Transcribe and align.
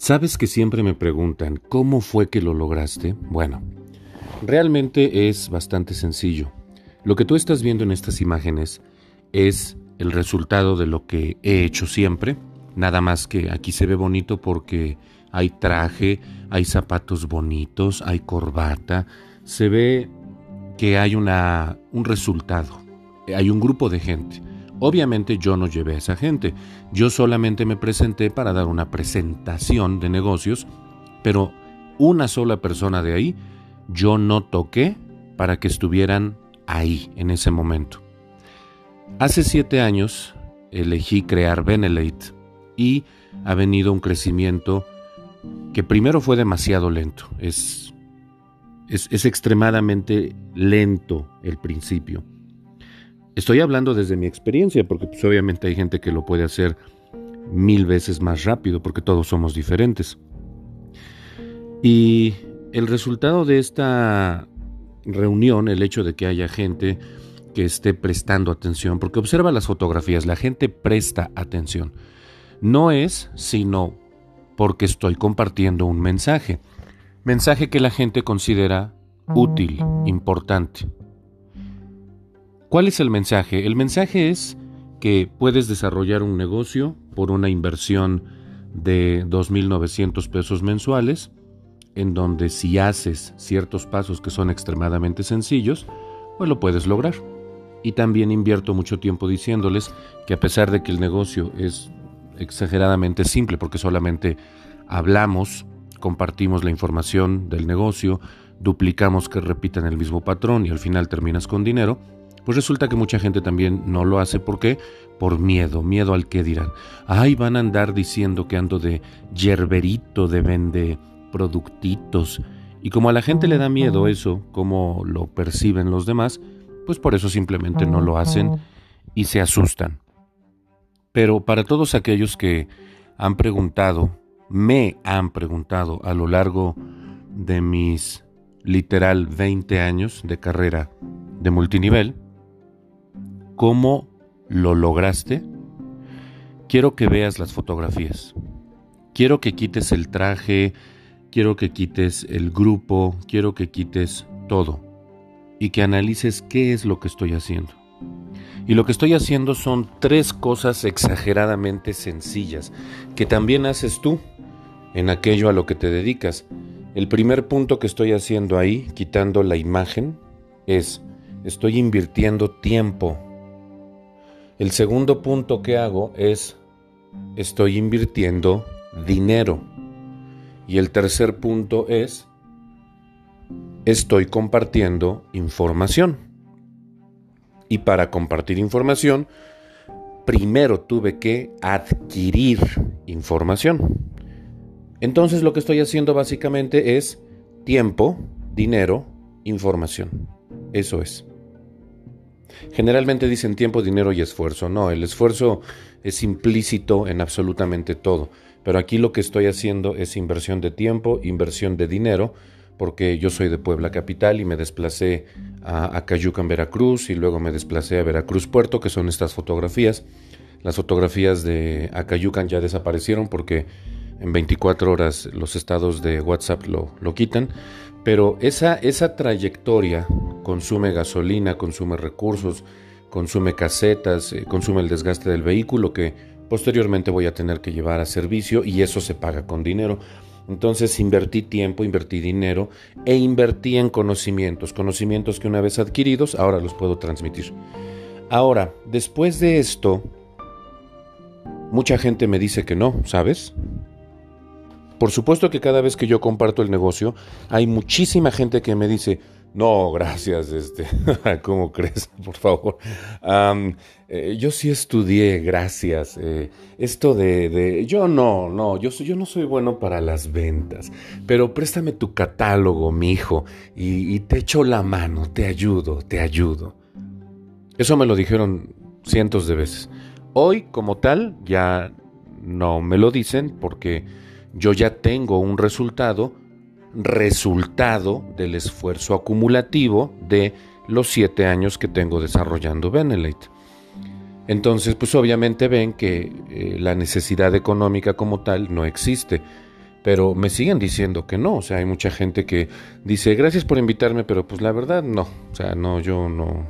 Sabes 0.00 0.38
que 0.38 0.46
siempre 0.46 0.82
me 0.82 0.94
preguntan, 0.94 1.60
¿cómo 1.68 2.00
fue 2.00 2.30
que 2.30 2.40
lo 2.40 2.54
lograste? 2.54 3.14
Bueno, 3.20 3.60
realmente 4.40 5.28
es 5.28 5.50
bastante 5.50 5.92
sencillo. 5.92 6.50
Lo 7.04 7.16
que 7.16 7.26
tú 7.26 7.36
estás 7.36 7.62
viendo 7.62 7.84
en 7.84 7.92
estas 7.92 8.22
imágenes 8.22 8.80
es 9.34 9.76
el 9.98 10.12
resultado 10.12 10.78
de 10.78 10.86
lo 10.86 11.06
que 11.06 11.36
he 11.42 11.64
hecho 11.64 11.86
siempre, 11.86 12.38
nada 12.76 13.02
más 13.02 13.26
que 13.26 13.50
aquí 13.50 13.72
se 13.72 13.84
ve 13.84 13.94
bonito 13.94 14.40
porque 14.40 14.96
hay 15.32 15.50
traje, 15.50 16.18
hay 16.48 16.64
zapatos 16.64 17.28
bonitos, 17.28 18.00
hay 18.00 18.20
corbata, 18.20 19.06
se 19.44 19.68
ve 19.68 20.08
que 20.78 20.96
hay 20.96 21.14
una, 21.14 21.76
un 21.92 22.06
resultado, 22.06 22.80
hay 23.36 23.50
un 23.50 23.60
grupo 23.60 23.90
de 23.90 24.00
gente. 24.00 24.42
Obviamente 24.80 25.36
yo 25.36 25.58
no 25.58 25.66
llevé 25.66 25.94
a 25.94 25.98
esa 25.98 26.16
gente, 26.16 26.54
yo 26.90 27.10
solamente 27.10 27.66
me 27.66 27.76
presenté 27.76 28.30
para 28.30 28.54
dar 28.54 28.66
una 28.66 28.90
presentación 28.90 30.00
de 30.00 30.08
negocios, 30.08 30.66
pero 31.22 31.52
una 31.98 32.28
sola 32.28 32.56
persona 32.62 33.02
de 33.02 33.12
ahí 33.12 33.34
yo 33.88 34.16
no 34.16 34.42
toqué 34.42 34.96
para 35.36 35.60
que 35.60 35.68
estuvieran 35.68 36.38
ahí 36.66 37.12
en 37.16 37.30
ese 37.30 37.50
momento. 37.50 38.00
Hace 39.18 39.44
siete 39.44 39.82
años 39.82 40.34
elegí 40.70 41.22
crear 41.22 41.62
Benelate 41.62 42.32
y 42.76 43.04
ha 43.44 43.54
venido 43.54 43.92
un 43.92 44.00
crecimiento 44.00 44.86
que 45.74 45.82
primero 45.82 46.22
fue 46.22 46.36
demasiado 46.36 46.88
lento. 46.88 47.28
Es, 47.38 47.92
es, 48.88 49.08
es 49.10 49.26
extremadamente 49.26 50.34
lento 50.54 51.28
el 51.42 51.58
principio. 51.58 52.22
Estoy 53.40 53.60
hablando 53.60 53.94
desde 53.94 54.16
mi 54.16 54.26
experiencia, 54.26 54.86
porque 54.86 55.06
pues, 55.06 55.24
obviamente 55.24 55.66
hay 55.66 55.74
gente 55.74 55.98
que 55.98 56.12
lo 56.12 56.26
puede 56.26 56.44
hacer 56.44 56.76
mil 57.50 57.86
veces 57.86 58.20
más 58.20 58.44
rápido, 58.44 58.82
porque 58.82 59.00
todos 59.00 59.28
somos 59.28 59.54
diferentes. 59.54 60.18
Y 61.82 62.34
el 62.74 62.86
resultado 62.86 63.46
de 63.46 63.58
esta 63.58 64.46
reunión, 65.06 65.68
el 65.68 65.82
hecho 65.82 66.04
de 66.04 66.14
que 66.14 66.26
haya 66.26 66.48
gente 66.48 66.98
que 67.54 67.64
esté 67.64 67.94
prestando 67.94 68.52
atención, 68.52 68.98
porque 68.98 69.20
observa 69.20 69.50
las 69.52 69.66
fotografías, 69.66 70.26
la 70.26 70.36
gente 70.36 70.68
presta 70.68 71.30
atención. 71.34 71.94
No 72.60 72.90
es 72.90 73.30
sino 73.36 73.94
porque 74.54 74.84
estoy 74.84 75.14
compartiendo 75.14 75.86
un 75.86 75.98
mensaje, 75.98 76.60
mensaje 77.24 77.70
que 77.70 77.80
la 77.80 77.88
gente 77.88 78.22
considera 78.22 78.92
útil, 79.34 79.82
importante. 80.04 80.86
¿Cuál 82.70 82.86
es 82.86 83.00
el 83.00 83.10
mensaje? 83.10 83.66
El 83.66 83.74
mensaje 83.74 84.30
es 84.30 84.56
que 85.00 85.28
puedes 85.40 85.66
desarrollar 85.66 86.22
un 86.22 86.36
negocio 86.36 86.94
por 87.16 87.32
una 87.32 87.48
inversión 87.48 88.22
de 88.72 89.26
2.900 89.26 90.28
pesos 90.28 90.62
mensuales, 90.62 91.32
en 91.96 92.14
donde 92.14 92.48
si 92.48 92.78
haces 92.78 93.34
ciertos 93.36 93.86
pasos 93.86 94.20
que 94.20 94.30
son 94.30 94.50
extremadamente 94.50 95.24
sencillos, 95.24 95.84
pues 96.38 96.48
lo 96.48 96.60
puedes 96.60 96.86
lograr. 96.86 97.14
Y 97.82 97.90
también 97.90 98.30
invierto 98.30 98.72
mucho 98.72 99.00
tiempo 99.00 99.26
diciéndoles 99.26 99.92
que 100.28 100.34
a 100.34 100.38
pesar 100.38 100.70
de 100.70 100.84
que 100.84 100.92
el 100.92 101.00
negocio 101.00 101.50
es 101.58 101.90
exageradamente 102.38 103.24
simple, 103.24 103.58
porque 103.58 103.78
solamente 103.78 104.36
hablamos, 104.86 105.66
compartimos 105.98 106.62
la 106.62 106.70
información 106.70 107.48
del 107.48 107.66
negocio, 107.66 108.20
duplicamos 108.60 109.28
que 109.28 109.40
repitan 109.40 109.86
el 109.86 109.96
mismo 109.96 110.20
patrón 110.20 110.66
y 110.66 110.70
al 110.70 110.78
final 110.78 111.08
terminas 111.08 111.48
con 111.48 111.64
dinero, 111.64 111.98
pues 112.50 112.56
resulta 112.56 112.88
que 112.88 112.96
mucha 112.96 113.20
gente 113.20 113.40
también 113.40 113.84
no 113.86 114.04
lo 114.04 114.18
hace. 114.18 114.40
¿Por 114.40 114.58
qué? 114.58 114.76
Por 115.20 115.38
miedo, 115.38 115.84
miedo 115.84 116.14
al 116.14 116.26
que 116.26 116.42
dirán. 116.42 116.72
Ay, 117.06 117.36
van 117.36 117.54
a 117.54 117.60
andar 117.60 117.94
diciendo 117.94 118.48
que 118.48 118.56
ando 118.56 118.80
de 118.80 119.02
yerberito, 119.32 120.26
de 120.26 120.40
vende 120.40 120.98
productitos. 121.30 122.42
Y 122.82 122.90
como 122.90 123.08
a 123.08 123.12
la 123.12 123.22
gente 123.22 123.46
le 123.46 123.56
da 123.56 123.68
miedo 123.68 124.08
eso, 124.08 124.42
como 124.50 125.04
lo 125.06 125.28
perciben 125.28 125.92
los 125.92 126.06
demás, 126.06 126.40
pues 126.86 126.98
por 126.98 127.14
eso 127.14 127.28
simplemente 127.28 127.86
no 127.86 128.00
lo 128.00 128.18
hacen 128.18 128.56
y 129.14 129.26
se 129.26 129.40
asustan. 129.40 130.00
Pero 131.12 131.44
para 131.44 131.62
todos 131.62 131.94
aquellos 131.94 132.36
que 132.36 132.66
han 133.16 133.36
preguntado, 133.36 134.18
me 134.48 134.96
han 135.04 135.30
preguntado 135.30 136.00
a 136.02 136.14
lo 136.14 136.26
largo 136.26 136.74
de 137.32 137.60
mis 137.60 138.24
literal 138.64 139.28
20 139.28 139.78
años 139.78 140.22
de 140.24 140.40
carrera 140.40 140.90
de 141.40 141.50
multinivel, 141.52 142.16
¿Cómo 143.60 144.08
lo 144.48 144.74
lograste? 144.74 145.42
Quiero 146.66 146.96
que 146.96 147.08
veas 147.08 147.38
las 147.38 147.52
fotografías. 147.52 148.34
Quiero 149.12 149.42
que 149.42 149.52
quites 149.52 149.92
el 149.92 150.08
traje, 150.08 150.72
quiero 151.30 151.56
que 151.56 151.68
quites 151.68 152.26
el 152.30 152.52
grupo, 152.52 153.18
quiero 153.28 153.54
que 153.54 153.68
quites 153.68 154.26
todo 154.48 154.80
y 155.58 155.68
que 155.68 155.82
analices 155.82 156.40
qué 156.40 156.72
es 156.72 156.86
lo 156.86 157.00
que 157.00 157.08
estoy 157.08 157.34
haciendo. 157.34 157.74
Y 158.66 158.72
lo 158.72 158.86
que 158.86 158.92
estoy 158.92 159.12
haciendo 159.12 159.54
son 159.54 159.90
tres 159.98 160.32
cosas 160.32 160.86
exageradamente 160.86 161.92
sencillas 161.92 162.72
que 163.14 163.26
también 163.26 163.66
haces 163.66 164.00
tú 164.00 164.20
en 164.94 165.10
aquello 165.10 165.50
a 165.50 165.52
lo 165.52 165.66
que 165.66 165.74
te 165.74 165.90
dedicas. 165.90 166.46
El 166.94 167.08
primer 167.08 167.46
punto 167.46 167.78
que 167.78 167.88
estoy 167.88 168.12
haciendo 168.12 168.56
ahí, 168.56 168.88
quitando 168.94 169.42
la 169.42 169.56
imagen, 169.56 170.18
es 170.66 171.02
estoy 171.44 171.76
invirtiendo 171.76 172.50
tiempo 172.52 173.18
el 174.60 174.72
segundo 174.72 175.22
punto 175.22 175.62
que 175.62 175.78
hago 175.78 176.12
es, 176.18 176.58
estoy 177.34 177.78
invirtiendo 177.78 178.66
dinero. 179.06 179.62
Y 180.68 180.76
el 180.76 180.90
tercer 180.90 181.38
punto 181.38 181.88
es, 181.88 182.28
estoy 183.86 184.26
compartiendo 184.26 185.24
información. 185.32 186.18
Y 187.70 187.78
para 187.78 188.10
compartir 188.10 188.58
información, 188.58 189.28
primero 190.26 190.80
tuve 190.80 191.18
que 191.18 191.50
adquirir 191.62 192.58
información. 193.06 194.10
Entonces 195.00 195.42
lo 195.42 195.54
que 195.54 195.60
estoy 195.60 195.80
haciendo 195.80 196.12
básicamente 196.12 196.98
es 196.98 197.18
tiempo, 197.64 198.18
dinero, 198.54 199.06
información. 199.44 200.28
Eso 200.74 201.00
es. 201.00 201.29
Generalmente 202.72 203.28
dicen 203.28 203.56
tiempo, 203.56 203.82
dinero 203.82 204.12
y 204.12 204.20
esfuerzo. 204.20 204.68
No, 204.68 204.90
el 204.90 205.02
esfuerzo 205.02 205.60
es 206.02 206.22
implícito 206.22 207.06
en 207.06 207.20
absolutamente 207.20 207.94
todo. 207.94 208.30
Pero 208.62 208.78
aquí 208.78 208.98
lo 208.98 209.12
que 209.12 209.20
estoy 209.20 209.46
haciendo 209.46 209.94
es 209.96 210.16
inversión 210.16 210.60
de 210.60 210.70
tiempo, 210.70 211.20
inversión 211.22 211.76
de 211.76 211.88
dinero, 211.88 212.34
porque 212.76 213.18
yo 213.18 213.30
soy 213.30 213.48
de 213.48 213.58
Puebla 213.58 213.90
Capital 213.90 214.40
y 214.40 214.44
me 214.44 214.56
desplacé 214.56 215.26
a 215.62 215.96
Acayucan, 215.96 216.48
Veracruz, 216.48 217.10
y 217.10 217.14
luego 217.14 217.40
me 217.40 217.52
desplacé 217.52 217.98
a 217.98 218.02
Veracruz 218.02 218.46
Puerto, 218.46 218.80
que 218.80 218.90
son 218.90 219.08
estas 219.08 219.34
fotografías. 219.34 220.04
Las 220.62 220.76
fotografías 220.76 221.42
de 221.42 221.90
Acayucan 221.92 222.48
ya 222.48 222.60
desaparecieron 222.60 223.28
porque 223.28 223.66
en 224.20 224.32
24 224.32 224.92
horas 224.92 225.28
los 225.32 225.56
estados 225.56 226.02
de 226.02 226.20
WhatsApp 226.20 226.66
lo, 226.66 226.94
lo 227.00 227.14
quitan, 227.14 227.48
pero 228.04 228.38
esa, 228.40 228.74
esa 228.74 229.16
trayectoria 229.16 230.06
consume 230.42 230.92
gasolina, 230.92 231.58
consume 231.58 231.96
recursos, 231.96 232.64
consume 233.10 233.54
casetas, 233.54 234.32
eh, 234.32 234.44
consume 234.48 234.80
el 234.80 234.88
desgaste 234.88 235.30
del 235.30 235.42
vehículo 235.42 235.92
que 235.92 236.14
posteriormente 236.48 237.10
voy 237.10 237.26
a 237.26 237.34
tener 237.34 237.60
que 237.60 237.72
llevar 237.72 238.00
a 238.00 238.06
servicio 238.06 238.64
y 238.64 238.82
eso 238.82 239.00
se 239.00 239.14
paga 239.14 239.46
con 239.46 239.62
dinero. 239.62 239.98
Entonces 240.48 240.98
invertí 240.98 241.42
tiempo, 241.42 241.84
invertí 241.84 242.20
dinero 242.20 242.70
e 243.04 243.16
invertí 243.16 243.76
en 243.76 243.88
conocimientos, 243.88 244.72
conocimientos 244.72 245.38
que 245.38 245.46
una 245.46 245.60
vez 245.60 245.78
adquiridos 245.78 246.34
ahora 246.34 246.58
los 246.58 246.74
puedo 246.74 246.98
transmitir. 246.98 247.52
Ahora, 248.30 248.72
después 248.86 249.38
de 249.38 249.58
esto, 249.58 250.02
mucha 251.70 251.98
gente 251.98 252.26
me 252.26 252.38
dice 252.38 252.64
que 252.64 252.74
no, 252.74 253.00
¿sabes? 253.04 253.54
Por 255.00 255.10
supuesto 255.10 255.48
que 255.48 255.60
cada 255.60 255.80
vez 255.80 255.96
que 255.96 256.06
yo 256.06 256.20
comparto 256.20 256.60
el 256.60 256.70
negocio, 256.70 257.14
hay 257.48 257.66
muchísima 257.66 258.30
gente 258.30 258.60
que 258.60 258.76
me 258.76 258.86
dice, 258.86 259.18
no, 259.54 259.90
gracias, 259.92 260.52
este, 260.52 260.84
¿cómo 261.42 261.72
crees? 261.72 262.10
Por 262.24 262.36
favor. 262.36 262.76
Eh, 264.10 264.36
yo 264.38 264.50
sí 264.50 264.68
estudié, 264.68 265.38
gracias. 265.38 266.18
Eh, 266.20 266.50
esto 266.76 267.14
de, 267.14 267.48
de, 267.48 267.86
yo 267.86 268.08
no, 268.08 268.50
no, 268.50 268.78
yo, 268.78 268.90
yo 268.90 269.16
no 269.16 269.24
soy 269.24 269.44
bueno 269.44 269.78
para 269.78 270.02
las 270.02 270.32
ventas, 270.32 270.92
pero 271.26 271.54
préstame 271.54 271.92
tu 271.92 272.12
catálogo, 272.12 272.92
mi 272.92 273.12
hijo, 273.12 273.46
y, 273.74 274.14
y 274.14 274.20
te 274.20 274.36
echo 274.36 274.64
la 274.64 274.82
mano, 274.82 275.30
te 275.30 275.46
ayudo, 275.46 276.02
te 276.02 276.20
ayudo. 276.20 276.74
Eso 277.78 277.96
me 277.96 278.04
lo 278.04 278.14
dijeron 278.14 278.74
cientos 279.02 279.46
de 279.46 279.54
veces. 279.54 279.88
Hoy, 280.34 280.66
como 280.70 280.98
tal, 280.98 281.38
ya 281.46 281.90
no 282.42 282.82
me 282.82 282.98
lo 282.98 283.10
dicen 283.10 283.56
porque 283.58 284.04
yo 284.52 284.72
ya 284.72 284.96
tengo 284.96 285.38
un 285.38 285.58
resultado, 285.58 286.32
resultado 286.94 288.24
del 288.36 288.54
esfuerzo 288.54 289.14
acumulativo 289.14 290.14
de 290.28 290.54
los 290.88 291.08
siete 291.08 291.46
años 291.46 291.78
que 291.78 291.88
tengo 291.88 292.20
desarrollando 292.20 292.90
Benelete. 292.90 293.46
Entonces, 294.48 294.96
pues 294.96 295.14
obviamente 295.14 295.68
ven 295.68 295.92
que 295.92 296.32
eh, 296.50 296.76
la 296.80 296.96
necesidad 296.96 297.54
económica 297.54 298.14
como 298.14 298.40
tal 298.40 298.74
no 298.74 298.84
existe. 298.84 299.40
pero 300.02 300.34
me 300.34 300.48
siguen 300.50 300.78
diciendo 300.78 301.26
que 301.26 301.38
no. 301.38 301.56
O 301.56 301.62
sea, 301.62 301.76
hay 301.76 301.84
mucha 301.84 302.10
gente 302.10 302.46
que 302.46 302.68
dice, 303.04 303.34
gracias 303.34 303.64
por 303.64 303.78
invitarme, 303.78 304.24
pero 304.24 304.48
pues 304.48 304.60
la 304.60 304.72
verdad 304.72 305.02
no. 305.02 305.28
O 305.52 305.54
sea, 305.54 305.74
no, 305.74 306.00
yo 306.00 306.28
no. 306.28 306.66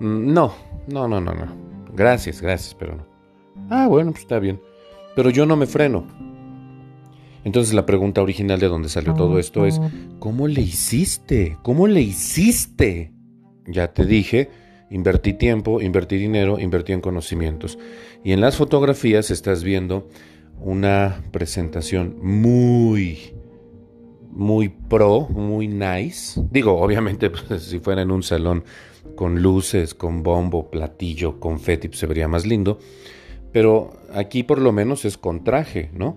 No, 0.00 0.54
no, 0.86 1.08
no, 1.08 1.20
no, 1.20 1.34
no. 1.34 1.46
Gracias, 1.92 2.40
gracias, 2.40 2.74
pero 2.74 2.96
no. 2.96 3.06
Ah, 3.68 3.88
bueno, 3.88 4.12
pues 4.12 4.22
está 4.22 4.38
bien. 4.38 4.60
Pero 5.14 5.28
yo 5.30 5.44
no 5.44 5.56
me 5.56 5.66
freno. 5.66 6.06
Entonces 7.44 7.74
la 7.74 7.86
pregunta 7.86 8.22
original 8.22 8.60
de 8.60 8.68
dónde 8.68 8.88
salió 8.88 9.14
todo 9.14 9.38
esto 9.38 9.66
es, 9.66 9.80
¿cómo 10.18 10.46
le 10.46 10.60
hiciste? 10.60 11.58
¿Cómo 11.62 11.86
le 11.86 12.00
hiciste? 12.00 13.12
Ya 13.66 13.92
te 13.92 14.06
dije, 14.06 14.50
invertí 14.90 15.32
tiempo, 15.32 15.80
invertí 15.80 16.16
dinero, 16.16 16.58
invertí 16.58 16.92
en 16.92 17.00
conocimientos. 17.00 17.78
Y 18.22 18.32
en 18.32 18.40
las 18.40 18.56
fotografías 18.56 19.30
estás 19.30 19.64
viendo 19.64 20.08
una 20.60 21.22
presentación 21.32 22.16
muy, 22.22 23.34
muy 24.30 24.68
pro, 24.68 25.28
muy 25.28 25.66
nice. 25.66 26.40
Digo, 26.50 26.80
obviamente, 26.80 27.30
pues, 27.48 27.62
si 27.64 27.78
fuera 27.80 28.02
en 28.02 28.10
un 28.10 28.22
salón 28.22 28.64
con 29.16 29.42
luces, 29.42 29.94
con 29.94 30.22
bombo, 30.22 30.70
platillo, 30.70 31.40
confeti, 31.40 31.88
pues, 31.88 31.98
se 31.98 32.06
vería 32.06 32.28
más 32.28 32.46
lindo. 32.46 32.78
Pero 33.52 33.92
aquí 34.14 34.44
por 34.44 34.60
lo 34.60 34.72
menos 34.72 35.04
es 35.04 35.18
con 35.18 35.44
traje, 35.44 35.90
¿no? 35.92 36.16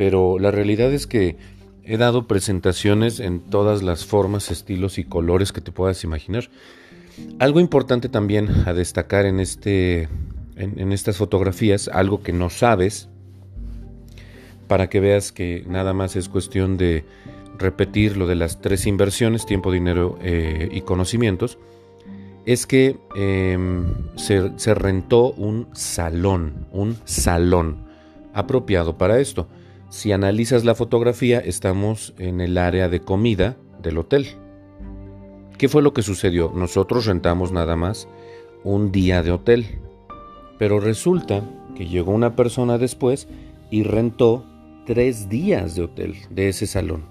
Pero 0.00 0.38
la 0.38 0.50
realidad 0.50 0.90
es 0.94 1.06
que 1.06 1.36
he 1.84 1.98
dado 1.98 2.26
presentaciones 2.26 3.20
en 3.20 3.38
todas 3.38 3.82
las 3.82 4.06
formas, 4.06 4.50
estilos 4.50 4.96
y 4.96 5.04
colores 5.04 5.52
que 5.52 5.60
te 5.60 5.72
puedas 5.72 6.04
imaginar. 6.04 6.48
Algo 7.38 7.60
importante 7.60 8.08
también 8.08 8.48
a 8.64 8.72
destacar 8.72 9.26
en 9.26 9.40
este 9.40 10.08
en, 10.56 10.92
estas 10.94 11.18
fotografías 11.18 11.88
algo 11.88 12.22
que 12.22 12.32
no 12.32 12.48
sabes 12.48 13.10
para 14.68 14.88
que 14.88 15.00
veas 15.00 15.32
que 15.32 15.64
nada 15.68 15.92
más 15.92 16.16
es 16.16 16.30
cuestión 16.30 16.78
de 16.78 17.04
repetir 17.58 18.16
lo 18.16 18.26
de 18.26 18.36
las 18.36 18.62
tres 18.62 18.86
inversiones, 18.86 19.44
tiempo, 19.44 19.70
dinero 19.70 20.18
eh, 20.22 20.70
y 20.72 20.80
conocimientos, 20.80 21.58
es 22.46 22.66
que 22.66 22.96
em, 23.16 23.84
se, 24.16 24.50
se, 24.56 24.72
rentó 24.72 25.32
un 25.32 25.68
salón, 25.74 26.66
un 26.72 26.96
salón 27.04 27.84
apropiado 28.32 28.96
para 28.96 29.20
esto. 29.20 29.46
Si 29.90 30.12
analizas 30.12 30.64
la 30.64 30.76
fotografía, 30.76 31.40
estamos 31.40 32.14
en 32.16 32.40
el 32.40 32.58
área 32.58 32.88
de 32.88 33.00
comida 33.00 33.56
del 33.82 33.98
hotel. 33.98 34.28
¿Qué 35.58 35.68
fue 35.68 35.82
lo 35.82 35.92
que 35.92 36.02
sucedió? 36.02 36.52
Nosotros 36.54 37.06
rentamos 37.06 37.50
nada 37.50 37.74
más 37.74 38.08
un 38.62 38.92
día 38.92 39.24
de 39.24 39.32
hotel. 39.32 39.80
Pero 40.60 40.78
resulta 40.78 41.42
que 41.74 41.88
llegó 41.88 42.12
una 42.12 42.36
persona 42.36 42.78
después 42.78 43.26
y 43.72 43.82
rentó 43.82 44.46
tres 44.86 45.28
días 45.28 45.74
de 45.74 45.82
hotel 45.82 46.14
de 46.30 46.48
ese 46.48 46.68
salón. 46.68 47.06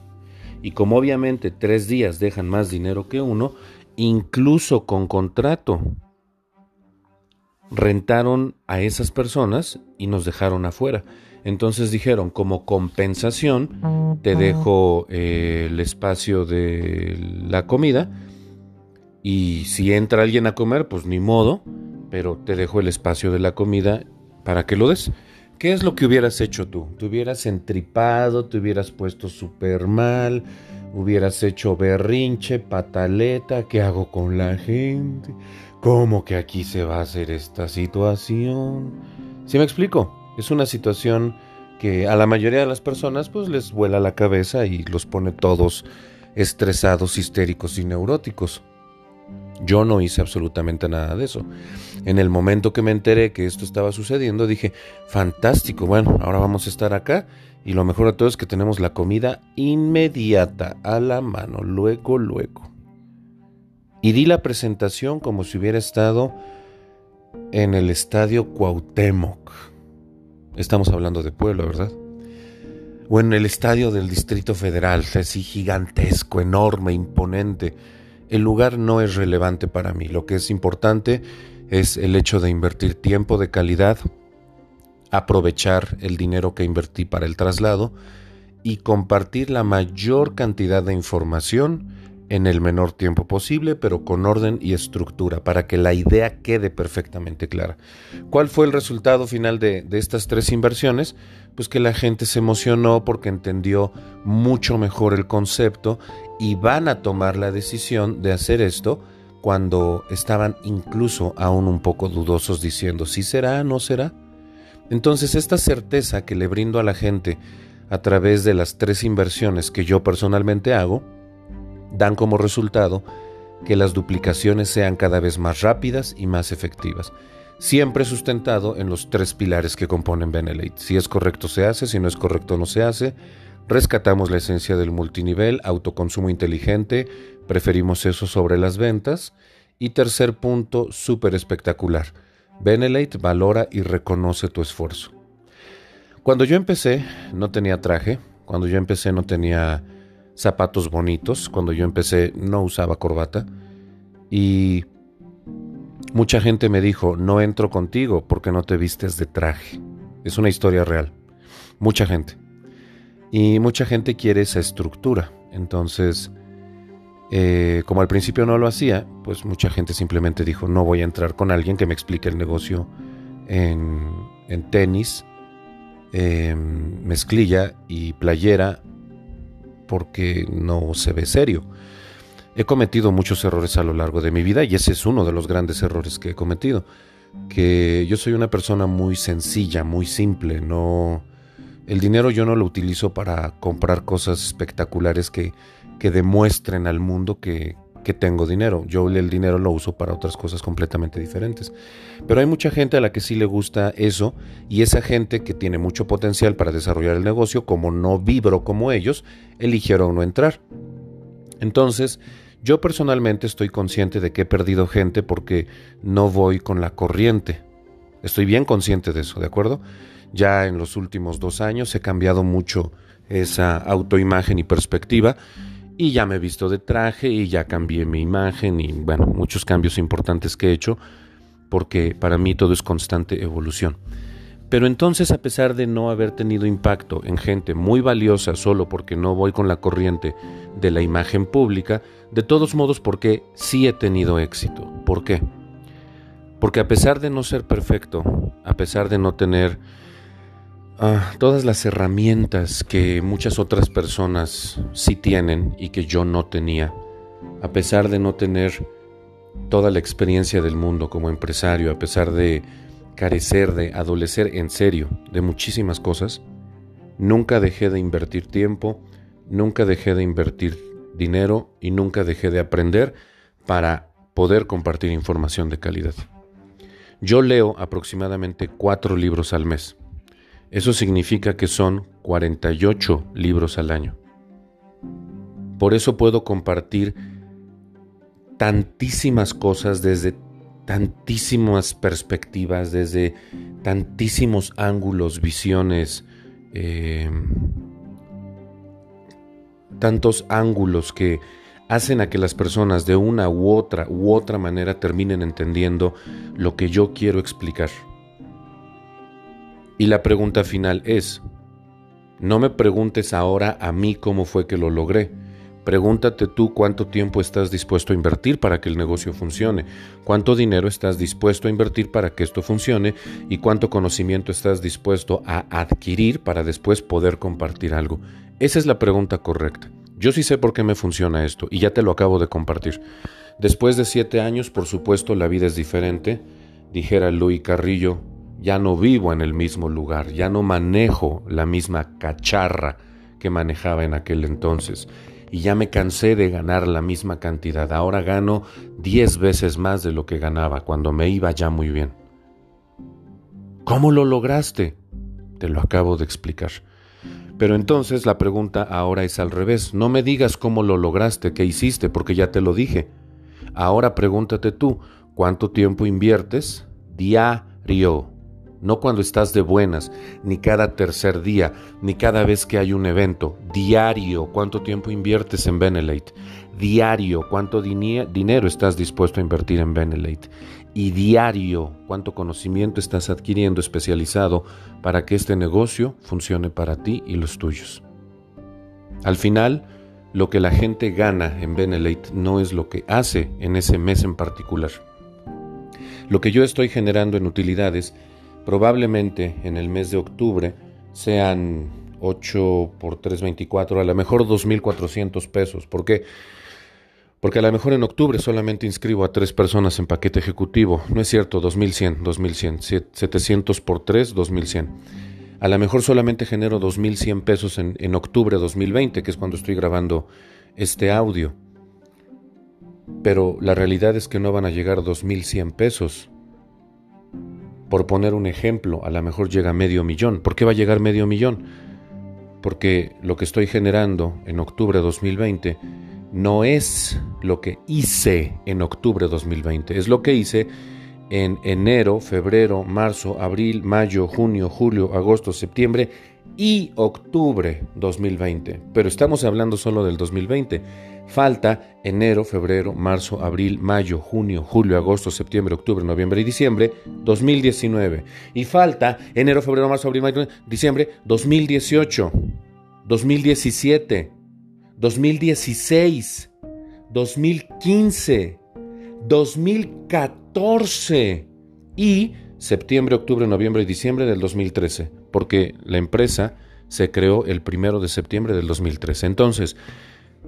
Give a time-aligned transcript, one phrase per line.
[0.61, 3.55] Y como obviamente tres días dejan más dinero que uno,
[3.97, 5.81] incluso con contrato,
[7.71, 11.03] rentaron a esas personas y nos dejaron afuera.
[11.43, 18.09] Entonces dijeron, como compensación, te dejo eh, el espacio de la comida
[19.23, 21.61] y si entra alguien a comer, pues ni modo,
[22.09, 24.03] pero te dejo el espacio de la comida
[24.43, 25.11] para que lo des.
[25.57, 26.87] ¿Qué es lo que hubieras hecho tú?
[26.97, 30.43] Te hubieras entripado, te hubieras puesto súper mal,
[30.93, 35.33] hubieras hecho berrinche, pataleta, ¿qué hago con la gente?
[35.81, 38.93] ¿Cómo que aquí se va a hacer esta situación?
[39.45, 40.18] ¿Sí me explico?
[40.39, 41.35] Es una situación
[41.81, 45.33] que a la mayoría de las personas pues les vuela la cabeza y los pone
[45.33, 45.83] todos
[46.33, 48.61] estresados, histéricos y neuróticos.
[49.65, 51.45] Yo no hice absolutamente nada de eso.
[52.05, 54.71] En el momento que me enteré que esto estaba sucediendo, dije,
[55.09, 57.27] fantástico, bueno, ahora vamos a estar acá
[57.65, 62.17] y lo mejor de todo es que tenemos la comida inmediata a la mano, luego,
[62.17, 62.71] luego.
[64.01, 66.33] Y di la presentación como si hubiera estado
[67.51, 69.68] en el estadio Cuauhtémoc.
[70.59, 71.91] Estamos hablando de pueblo, ¿verdad?
[73.09, 77.73] O en el estadio del Distrito Federal, así gigantesco, enorme, imponente
[78.29, 80.07] el lugar no es relevante para mí.
[80.07, 81.21] Lo que es importante
[81.69, 83.97] es el hecho de invertir tiempo de calidad,
[85.11, 87.91] aprovechar el dinero que invertí para el traslado
[88.61, 91.87] y compartir la mayor cantidad de información
[92.29, 96.69] en el menor tiempo posible, pero con orden y estructura, para que la idea quede
[96.69, 97.77] perfectamente clara.
[98.29, 101.15] ¿Cuál fue el resultado final de, estas tres inversiones?
[101.55, 103.91] Pues que la gente se emocionó porque entendió
[104.23, 105.99] mucho mejor el concepto
[106.39, 108.99] y van a tomar la decisión de hacer esto
[109.41, 114.13] cuando estaban incluso aún un poco dudosos diciendo si será, no será.
[114.89, 117.37] Entonces esta certeza que le brindo a la gente
[117.89, 121.03] a través de las tres inversiones que yo personalmente hago,
[121.99, 123.03] dan como resultado
[123.63, 127.13] que las duplicaciones sean cada vez más rápidas y más efectivas,
[127.59, 130.73] siempre sustentado en los tres pilares que componen Benelate.
[130.77, 133.13] Si es correcto se hace, si no es correcto no se hace,
[133.69, 137.07] Rescatamos la esencia del multinivel, autoconsumo inteligente,
[137.47, 139.35] preferimos eso sobre las ventas.
[139.77, 142.07] Y tercer punto, súper espectacular.
[142.59, 145.11] Benelate valora y reconoce tu esfuerzo.
[146.23, 149.83] Cuando yo empecé no tenía traje, cuando yo empecé no tenía
[150.39, 153.45] zapatos bonitos, cuando yo empecé no usaba corbata
[154.31, 154.85] y
[156.13, 159.81] mucha gente me dijo, no entro contigo porque no te vistes de traje.
[160.23, 161.11] Es una historia real.
[161.79, 162.37] Mucha gente.
[163.31, 165.31] Y mucha gente quiere esa estructura.
[165.51, 166.31] Entonces,
[167.31, 171.03] eh, como al principio no lo hacía, pues mucha gente simplemente dijo, no voy a
[171.03, 172.87] entrar con alguien que me explique el negocio
[173.47, 175.25] en, tenis,
[176.11, 178.81] mezclilla y playera,
[179.89, 181.63] porque no se ve serio.
[182.55, 185.31] He cometido muchos errores a lo largo de mi vida y ese es uno de
[185.31, 186.85] los grandes errores que he cometido.
[187.49, 191.23] Que yo soy una persona muy sencilla, muy simple, no,
[191.87, 195.53] el dinero yo no lo utilizo para comprar cosas espectaculares que,
[195.99, 197.75] que demuestren al mundo que,
[198.13, 198.83] tengo dinero.
[198.87, 201.73] Yo el dinero lo uso para otras cosas completamente diferentes.
[202.27, 204.33] Pero hay mucha gente a la que sí le gusta eso
[204.69, 208.91] y esa gente que tiene mucho potencial para desarrollar el negocio, como no vibro como
[208.91, 209.23] ellos,
[209.59, 210.59] eligieron no entrar.
[211.59, 212.19] Entonces,
[212.63, 215.67] yo personalmente estoy consciente de que he perdido gente porque
[216.03, 217.61] no voy con la corriente.
[218.21, 219.81] Estoy bien consciente de eso, ¿de acuerdo?
[220.33, 222.91] Ya en los últimos dos años he cambiado mucho
[223.29, 225.37] esa autoimagen y perspectiva
[226.01, 229.65] y ya me he visto de traje y ya cambié mi imagen y bueno, muchos
[229.65, 230.97] cambios importantes que he hecho
[231.67, 233.97] porque para mí todo es constante evolución.
[234.69, 239.17] Pero entonces, a pesar de no haber tenido impacto en gente muy valiosa solo porque
[239.17, 240.35] no voy con la corriente
[240.79, 242.01] de la imagen pública,
[242.31, 244.89] de todos modos, porque sí he tenido éxito.
[245.05, 245.41] ¿Por qué?
[246.61, 249.79] Porque a pesar de no ser perfecto, a pesar de no tener
[251.37, 256.93] todas las herramientas que muchas otras personas sí tienen y que yo no tenía,
[257.61, 258.85] a pesar de no tener
[259.69, 262.63] toda la experiencia del mundo como empresario, a pesar de
[263.15, 266.41] carecer de adolecer en serio de muchísimas cosas,
[267.17, 268.99] nunca dejé de invertir tiempo,
[269.49, 270.77] nunca dejé de invertir
[271.15, 273.13] dinero y nunca dejé de aprender
[273.65, 276.15] para poder compartir información de calidad.
[277.21, 279.97] Yo leo aproximadamente cuatro libros al mes.
[280.71, 284.15] Eso significa que son 48 libros al año.
[285.79, 287.15] Por eso puedo compartir
[288.57, 290.35] tantísimas cosas desde
[290.85, 293.33] tantísimas perspectivas, desde
[293.83, 296.25] tantísimos ángulos, visiones,
[296.73, 297.31] eh,
[299.99, 301.39] tantos ángulos que
[301.87, 306.13] hacen a que las personas de una u otra u otra manera terminen entendiendo
[306.55, 307.89] lo que yo quiero explicar.
[309.99, 311.43] Y la pregunta final es,
[312.39, 315.31] no me preguntes ahora a mí cómo fue que lo logré,
[315.89, 319.85] Pregúntate tú cuánto tiempo estás dispuesto a invertir para que el negocio funcione,
[320.23, 323.15] cuánto dinero estás dispuesto a invertir para que esto funcione
[323.49, 328.19] y cuánto conocimiento estás dispuesto a adquirir para después poder compartir algo.
[328.59, 329.89] Esa es la pregunta correcta.
[330.15, 333.01] Yo sí sé por qué me funciona esto y ya te lo acabo de compartir.
[333.57, 336.39] Después de siete años, por supuesto, la vida es diferente.
[336.93, 338.19] Dijera Luis Carrillo,
[338.61, 342.97] ya no vivo en el mismo lugar, ya no manejo la misma cacharra
[343.39, 345.07] que manejaba en aquel entonces
[345.51, 347.91] y ya me cansé de ganar la misma cantidad.
[347.91, 348.63] Ahora gano
[348.99, 352.11] 10 veces más de lo que ganaba cuando me iba ya muy bien.
[353.83, 354.95] ¿Cómo lo lograste?
[355.57, 356.71] Te lo acabo de explicar.
[357.57, 359.93] Pero entonces la pregunta ahora es al revés.
[359.93, 363.09] No me digas cómo lo lograste, qué hiciste, porque ya te lo dije.
[363.73, 364.99] Ahora pregúntate tú,
[365.35, 366.87] ¿cuánto tiempo inviertes
[367.17, 368.29] diario?
[368.81, 370.11] No cuando estás de buenas,
[370.43, 373.57] ni cada tercer día, ni cada vez que hay un evento.
[373.73, 376.33] Diario, ¿cuánto tiempo inviertes en Benelate?
[376.77, 380.49] Diario, ¿cuánto dinero estás dispuesto a invertir en Benelate?
[380.93, 384.63] Y diario, ¿cuánto conocimiento estás adquiriendo especializado
[385.01, 388.01] para que este negocio funcione para ti y los tuyos?
[389.23, 389.85] Al final,
[390.33, 394.23] lo que la gente gana en Benelate no es lo que hace en ese mes
[394.23, 394.91] en particular.
[396.29, 398.13] Lo que yo estoy generando en utilidades
[398.69, 400.75] probablemente en el mes de octubre
[401.11, 405.87] sean 8 por 324, a lo mejor 2.400 pesos.
[405.87, 406.21] ¿Por qué?
[407.39, 411.01] Porque a lo mejor en octubre solamente inscribo a tres personas en paquete ejecutivo.
[411.11, 414.87] No es cierto, 2100, 2100, 700 por 3, 2100.
[415.61, 419.57] A lo mejor solamente genero 2100 pesos en, en octubre de 2020, que es cuando
[419.57, 420.27] estoy grabando
[420.75, 421.53] este audio.
[423.23, 426.29] Pero la realidad es que no van a llegar 2100 pesos.
[427.89, 430.41] Por poner un ejemplo, a lo mejor llega medio millón.
[430.41, 431.65] ¿Por qué va a llegar medio millón?
[432.61, 435.77] Porque lo que estoy generando en octubre de 2020
[436.31, 440.67] no es lo que hice en octubre de 2020, es lo que hice
[441.29, 446.09] en enero, febrero, marzo, abril, mayo, junio, julio, agosto, septiembre
[446.57, 448.81] y octubre 2020.
[448.93, 450.81] Pero estamos hablando solo del 2020.
[451.29, 458.23] Falta enero, febrero, marzo, abril, mayo, junio, julio, agosto, septiembre, octubre, noviembre y diciembre 2019.
[458.55, 462.31] Y falta enero, febrero, marzo, abril, mayo, diciembre 2018,
[463.05, 464.31] 2017,
[464.97, 466.49] 2016,
[467.11, 468.59] 2015,
[469.27, 471.47] 2014
[471.95, 476.55] y septiembre, octubre, noviembre y diciembre del 2013, porque la empresa
[476.87, 479.27] se creó el primero de septiembre del 2013.
[479.27, 479.75] Entonces,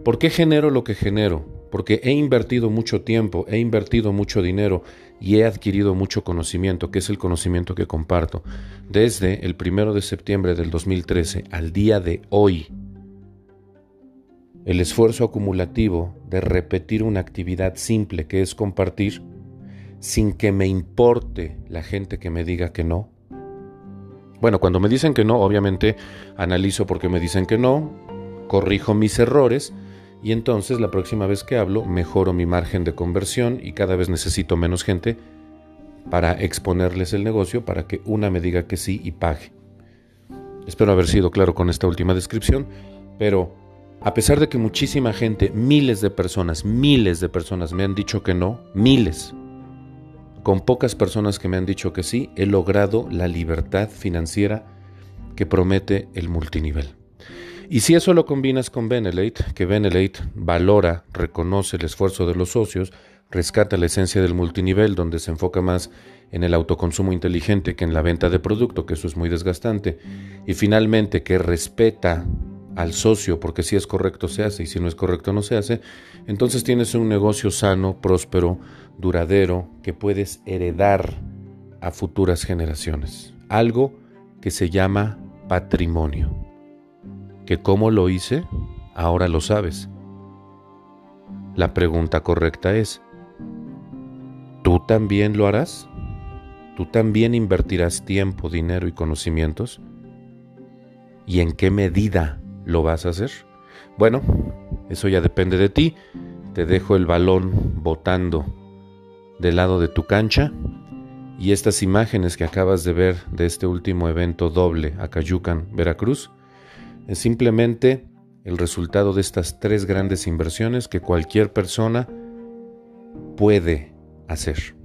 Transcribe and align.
¿Por 0.04 0.18
qué 0.18 0.32
genero 0.32 0.72
lo 0.72 0.84
que 0.84 0.96
genero? 0.96 1.46
Porque 1.70 2.02
he 2.04 2.12
invertido 2.12 2.72
mucho 2.72 3.02
tiempo, 3.02 3.46
he 3.48 3.60
invertido 3.60 4.12
mucho 4.12 4.42
dinero 4.42 4.84
y 5.20 5.38
he 5.38 5.46
adquirido 5.46 5.94
mucho 5.94 6.24
conocimiento, 6.24 6.90
que 6.90 7.00
es 7.00 7.10
el 7.10 7.20
conocimiento 7.20 7.76
que 7.76 7.86
comparto. 7.86 8.42
Desde 8.90 9.46
el 9.46 9.56
primero 9.56 9.94
de 9.94 10.02
septiembre 10.02 10.56
del 10.56 10.72
2013 10.72 11.44
al 11.52 11.72
día 11.72 12.00
de 12.00 12.24
hoy, 12.30 12.68
el 14.66 14.80
esfuerzo 14.80 15.24
acumulativo 15.24 16.16
de 16.28 16.42
repetir 16.42 17.04
una 17.04 17.20
actividad 17.20 17.76
simple 17.76 18.26
que 18.26 18.42
es 18.42 18.56
compartir 18.56 19.22
sin 20.00 20.34
que 20.34 20.52
me 20.52 20.66
importe 20.66 21.58
la 21.70 21.84
gente 21.84 22.18
que 22.18 22.32
me 22.32 22.44
diga 22.44 22.74
que 22.74 22.84
no. 22.84 23.10
Bueno, 24.42 24.60
cuando 24.60 24.80
me 24.80 24.90
dicen 24.90 25.14
que 25.14 25.24
no, 25.24 25.40
obviamente 25.40 25.96
analizo 26.38 26.88
por 26.88 26.98
qué 26.98 27.08
me 27.08 27.20
dicen 27.20 27.46
que 27.46 27.60
no, 27.60 27.92
corrijo 28.48 28.96
mis 28.96 29.20
errores 29.20 29.74
y 30.24 30.32
entonces 30.32 30.80
la 30.80 30.92
próxima 30.92 31.26
vez 31.26 31.44
que 31.44 31.58
hablo 31.58 31.86
mejoro 31.86 32.34
mi 32.34 32.46
margen 32.46 32.84
de 32.84 32.94
conversión 32.94 33.60
y 33.62 33.74
cada 33.74 33.96
vez 33.96 34.10
necesito 34.10 34.56
menos 34.56 34.84
gente 34.84 35.18
para 36.10 36.34
exponerles 36.34 37.14
el 37.14 37.24
negocio 37.24 37.66
para 37.66 37.88
que 37.88 38.02
una 38.06 38.30
me 38.30 38.42
diga 38.42 38.68
que 38.68 38.78
sí 38.78 39.02
y 39.04 39.12
pague. 39.12 39.52
Espero 40.68 40.92
haber 40.92 41.08
sido 41.08 41.32
claro 41.32 41.56
con 41.56 41.70
esta 41.70 41.88
última 41.88 42.14
descripción, 42.14 42.68
pero 43.18 43.56
a 44.02 44.14
pesar 44.14 44.40
de 44.40 44.50
que 44.50 44.58
muchísima 44.58 45.14
gente, 45.14 45.52
miles 45.52 46.02
de 46.02 46.10
personas, 46.10 46.66
miles 46.66 47.20
de 47.20 47.30
personas 47.30 47.74
me 47.74 47.84
han 47.84 47.96
dicho 47.96 48.24
que 48.24 48.34
no, 48.34 48.62
miles, 48.74 49.34
con 50.44 50.60
pocas 50.62 50.96
personas 50.96 51.40
que 51.40 51.48
me 51.48 51.58
han 51.58 51.66
dicho 51.66 51.94
que 51.94 52.04
sí, 52.04 52.32
he 52.36 52.46
logrado 52.46 53.08
la 53.12 53.28
libertad 53.28 53.90
financiera 53.90 54.66
que 55.36 55.46
promete 55.46 56.10
el 56.14 56.30
multinivel. 56.30 57.01
Y 57.72 57.80
si 57.80 57.96
eso 57.96 58.14
lo 58.14 58.26
combinas 58.26 58.70
con 58.70 58.90
Benelate, 58.90 59.46
que 59.56 59.66
Benelate 59.66 60.20
valora, 60.36 61.06
reconoce 61.14 61.78
el 61.78 61.86
esfuerzo 61.86 62.28
de 62.28 62.36
los 62.36 62.52
socios, 62.52 62.92
rescata 63.30 63.78
la 63.78 63.86
esencia 63.86 64.22
del 64.22 64.34
multinivel, 64.34 64.94
donde 64.94 65.20
se 65.20 65.32
enfoca 65.32 65.62
más 65.62 65.90
en 66.34 66.44
el 66.44 66.54
autoconsumo 66.54 67.14
inteligente 67.14 67.78
que 67.78 67.86
en 67.86 67.94
la 67.94 68.02
venta 68.02 68.30
de 68.30 68.40
producto, 68.40 68.86
que 68.86 68.96
eso 68.96 69.08
es 69.08 69.16
muy 69.16 69.30
desgastante, 69.30 70.00
y 70.46 70.54
finalmente 70.54 71.24
que 71.24 71.38
respeta 71.38 72.26
al 72.76 72.92
socio, 72.92 73.40
porque 73.40 73.64
si 73.64 73.78
es 73.78 73.88
correcto 73.88 74.28
se 74.28 74.44
hace 74.44 74.64
y 74.64 74.68
si 74.68 74.82
no 74.82 74.90
es 74.90 74.96
correcto 74.96 75.32
no 75.32 75.42
se 75.42 75.56
hace, 75.56 75.80
entonces 76.28 76.66
tienes 76.66 76.94
un 76.94 77.08
negocio 77.08 77.52
sano, 77.52 78.02
próspero, 78.02 78.60
duradero, 78.98 79.70
que 79.82 79.94
puedes 79.94 80.42
heredar 80.46 81.22
a 81.80 81.92
futuras 81.92 82.44
generaciones. 82.44 83.34
Algo 83.48 83.98
que 84.42 84.52
se 84.52 84.70
llama 84.70 85.20
patrimonio. 85.48 86.41
Que 87.46 87.62
cómo 87.62 87.92
lo 87.92 88.10
hice, 88.10 88.46
ahora 88.96 89.28
lo 89.28 89.42
sabes. 89.42 89.90
La 91.56 91.74
pregunta 91.74 92.22
correcta 92.22 92.76
es, 92.76 93.02
¿tú 94.64 94.80
también 94.88 95.38
lo 95.38 95.48
harás? 95.48 95.90
¿Tú 96.78 96.86
también 96.86 97.36
invertirás 97.36 98.06
tiempo, 98.06 98.50
dinero 98.50 98.88
y 98.88 98.92
conocimientos? 98.92 99.82
¿Y 101.26 101.42
en 101.42 101.52
qué 101.52 101.70
medida 101.70 102.42
¿Lo 102.66 102.84
vas 102.84 103.06
a 103.06 103.10
hacer? 103.10 103.32
Bueno, 103.98 104.22
eso 104.90 105.08
ya 105.08 105.22
depende 105.22 105.58
de 105.58 105.70
ti. 105.70 105.96
Te 106.54 106.66
dejo 106.66 106.96
el 106.96 107.06
balón 107.06 107.82
botando 107.82 108.46
del 109.40 109.56
lado 109.56 109.80
de 109.80 109.88
tu 109.88 110.06
cancha 110.06 110.52
y 111.40 111.54
estas 111.54 111.82
imágenes 111.82 112.38
que 112.38 112.44
acabas 112.44 112.84
de 112.84 112.94
ver 112.94 113.16
de 113.32 113.46
este 113.46 113.66
último 113.66 114.08
evento 114.10 114.50
doble 114.50 114.94
a 115.00 115.08
Cayucan, 115.08 115.68
Veracruz, 115.72 116.30
es 117.08 117.20
simplemente 117.20 118.08
el 118.44 118.58
resultado 118.58 119.14
de 119.14 119.22
estas 119.22 119.60
tres 119.60 119.86
grandes 119.86 120.28
inversiones 120.28 120.88
que 120.88 121.00
cualquier 121.00 121.54
persona 121.54 122.08
puede 123.38 123.94
hacer. 124.28 124.81